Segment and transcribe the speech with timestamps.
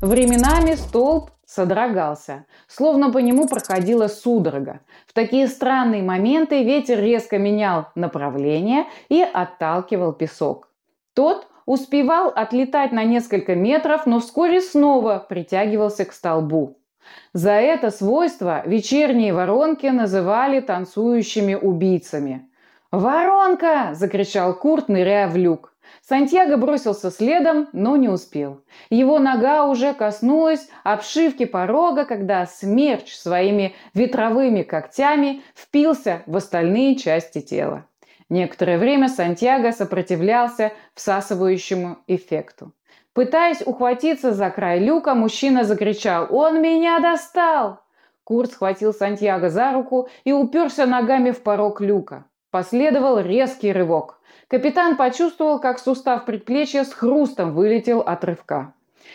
[0.00, 4.80] Временами столб содрогался, словно по нему проходила судорога.
[5.06, 10.70] В такие странные моменты ветер резко менял направление и отталкивал песок.
[11.12, 16.78] Тот успевал отлетать на несколько метров, но вскоре снова притягивался к столбу.
[17.34, 22.48] За это свойство вечерние воронки называли танцующими убийцами.
[22.90, 25.69] «Воронка!»– закричал Курт, ныряя в люк.
[26.02, 28.62] Сантьяго бросился следом, но не успел.
[28.90, 37.40] Его нога уже коснулась обшивки порога, когда смерч своими ветровыми когтями впился в остальные части
[37.40, 37.86] тела.
[38.28, 42.72] Некоторое время Сантьяго сопротивлялся всасывающему эффекту.
[43.12, 47.80] Пытаясь ухватиться за край люка, мужчина закричал «Он меня достал!».
[48.22, 52.26] Курт схватил Сантьяго за руку и уперся ногами в порог люка.
[52.50, 54.18] Последовал резкий рывок.
[54.48, 58.74] Капитан почувствовал, как сустав предплечья с хрустом вылетел от рывка.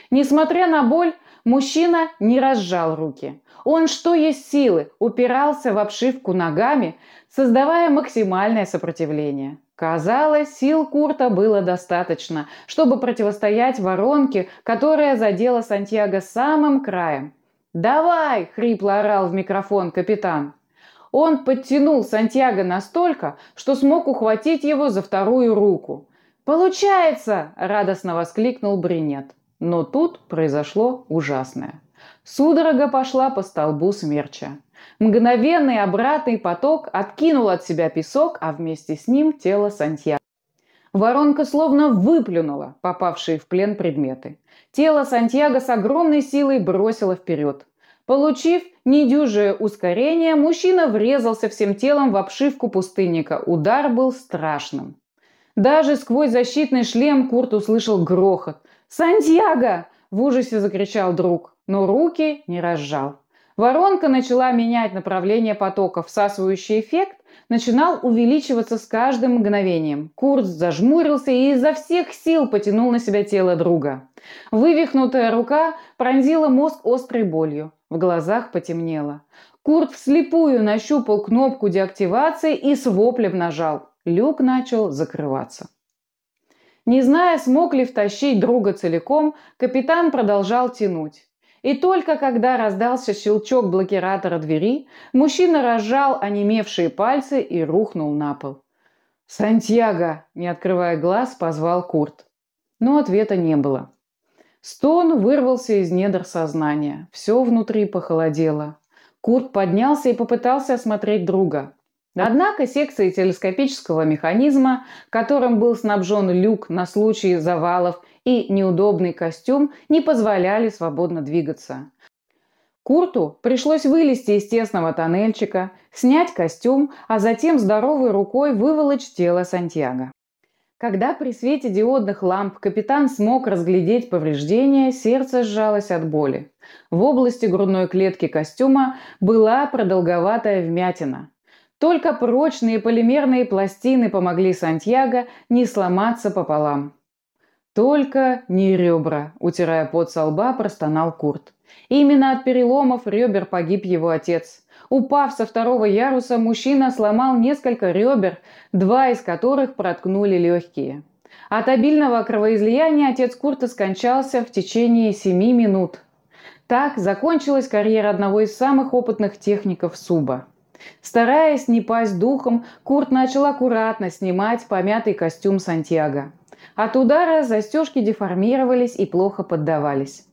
[0.10, 3.42] Несмотря на боль, мужчина не разжал руки.
[3.66, 6.98] Он, что есть силы, упирался в обшивку ногами,
[7.30, 9.58] создавая максимальное сопротивление.
[9.76, 17.34] Казалось, сил Курта было достаточно, чтобы противостоять воронке, которая задела Сантьяго самым краем.
[17.74, 20.54] «Давай!»– хрипло орал в микрофон капитан.
[21.18, 26.10] Он подтянул Сантьяго настолько, что смог ухватить его за вторую руку.
[26.44, 29.32] «Получается!»– радостно воскликнул Бринет.
[29.62, 31.82] Но тут произошло ужасное.
[32.26, 34.58] Судорога пошла по столбу смерча.
[35.00, 40.20] Мгновенный обратный поток откинул от себя песок, а вместе с ним тело Сантьяго.
[40.92, 44.38] Воронка словно выплюнула попавшие в плен предметы.
[44.74, 47.66] Тело Сантьяго с огромной силой бросило вперед.
[48.06, 53.42] Получив недюжее ускорение, мужчина врезался всем телом в обшивку пустынника.
[53.46, 54.96] Удар был страшным.
[55.56, 58.58] Даже сквозь защитный шлем Курт услышал грохот.
[58.90, 63.20] «Сантьяго!»– в ужасе закричал друг, но руки не разжал.
[63.58, 66.04] Воронка начала менять направление потока.
[66.04, 70.12] Всасывающий эффект начинал увеличиваться с каждым мгновением.
[70.16, 74.10] Курт зажмурился и изо всех сил потянул на себя тело друга.
[74.52, 77.72] Вывихнутая рука пронзила мозг острой болью.
[77.90, 79.22] В глазах потемнело.
[79.62, 83.90] Курт вслепую нащупал кнопку деактивации и с воплем нажал.
[84.04, 85.70] Люк начал закрываться.
[86.86, 91.28] Не зная, смог ли втащить друга целиком, капитан продолжал тянуть.
[91.66, 98.62] И только когда раздался щелчок блокиратора двери, мужчина разжал онемевшие пальцы и рухнул на пол.
[99.26, 102.28] «Сантьяго!»– не открывая глаз, позвал Курт.
[102.80, 103.92] Но ответа не было.
[104.62, 107.10] Стон вырвался из недр сознания.
[107.12, 108.78] Все внутри похолодело.
[109.20, 111.74] Курт поднялся и попытался осмотреть друга.
[112.16, 120.00] Однако секции телескопического механизма, которым был снабжен люк на случай завалов и неудобный костюм не
[120.02, 121.92] позволяли свободно двигаться.
[122.84, 130.12] Курту пришлось вылезти из тесного тоннельчика, снять костюм, а затем здоровой рукой выволочь тело Сантьяго.
[130.78, 136.52] Когда при свете диодных ламп капитан смог разглядеть повреждения, сердце сжалось от боли.
[136.92, 141.32] В области грудной клетки костюма была продолговатая вмятина.
[141.80, 146.94] Только прочные полимерные пластины помогли Сантьяго не сломаться пополам.
[147.74, 151.52] «Только не ребра»,– утирая пот со лба, простонал Курт.
[151.90, 154.64] Именно от переломов ребер погиб его отец.
[154.90, 158.38] Упав со второго яруса, мужчина сломал несколько ребер,
[158.72, 161.04] два из которых проткнули легкие.
[161.50, 166.00] От обильного кровоизлияния отец Курта скончался в течение семи минут.
[166.68, 170.46] Так закончилась карьера одного из самых опытных техников Суба.
[171.02, 176.32] Стараясь не пасть духом, Курт начал аккуратно снимать помятый костюм Сантьяго.
[176.76, 180.24] От удара застежки деформировались и плохо поддавались.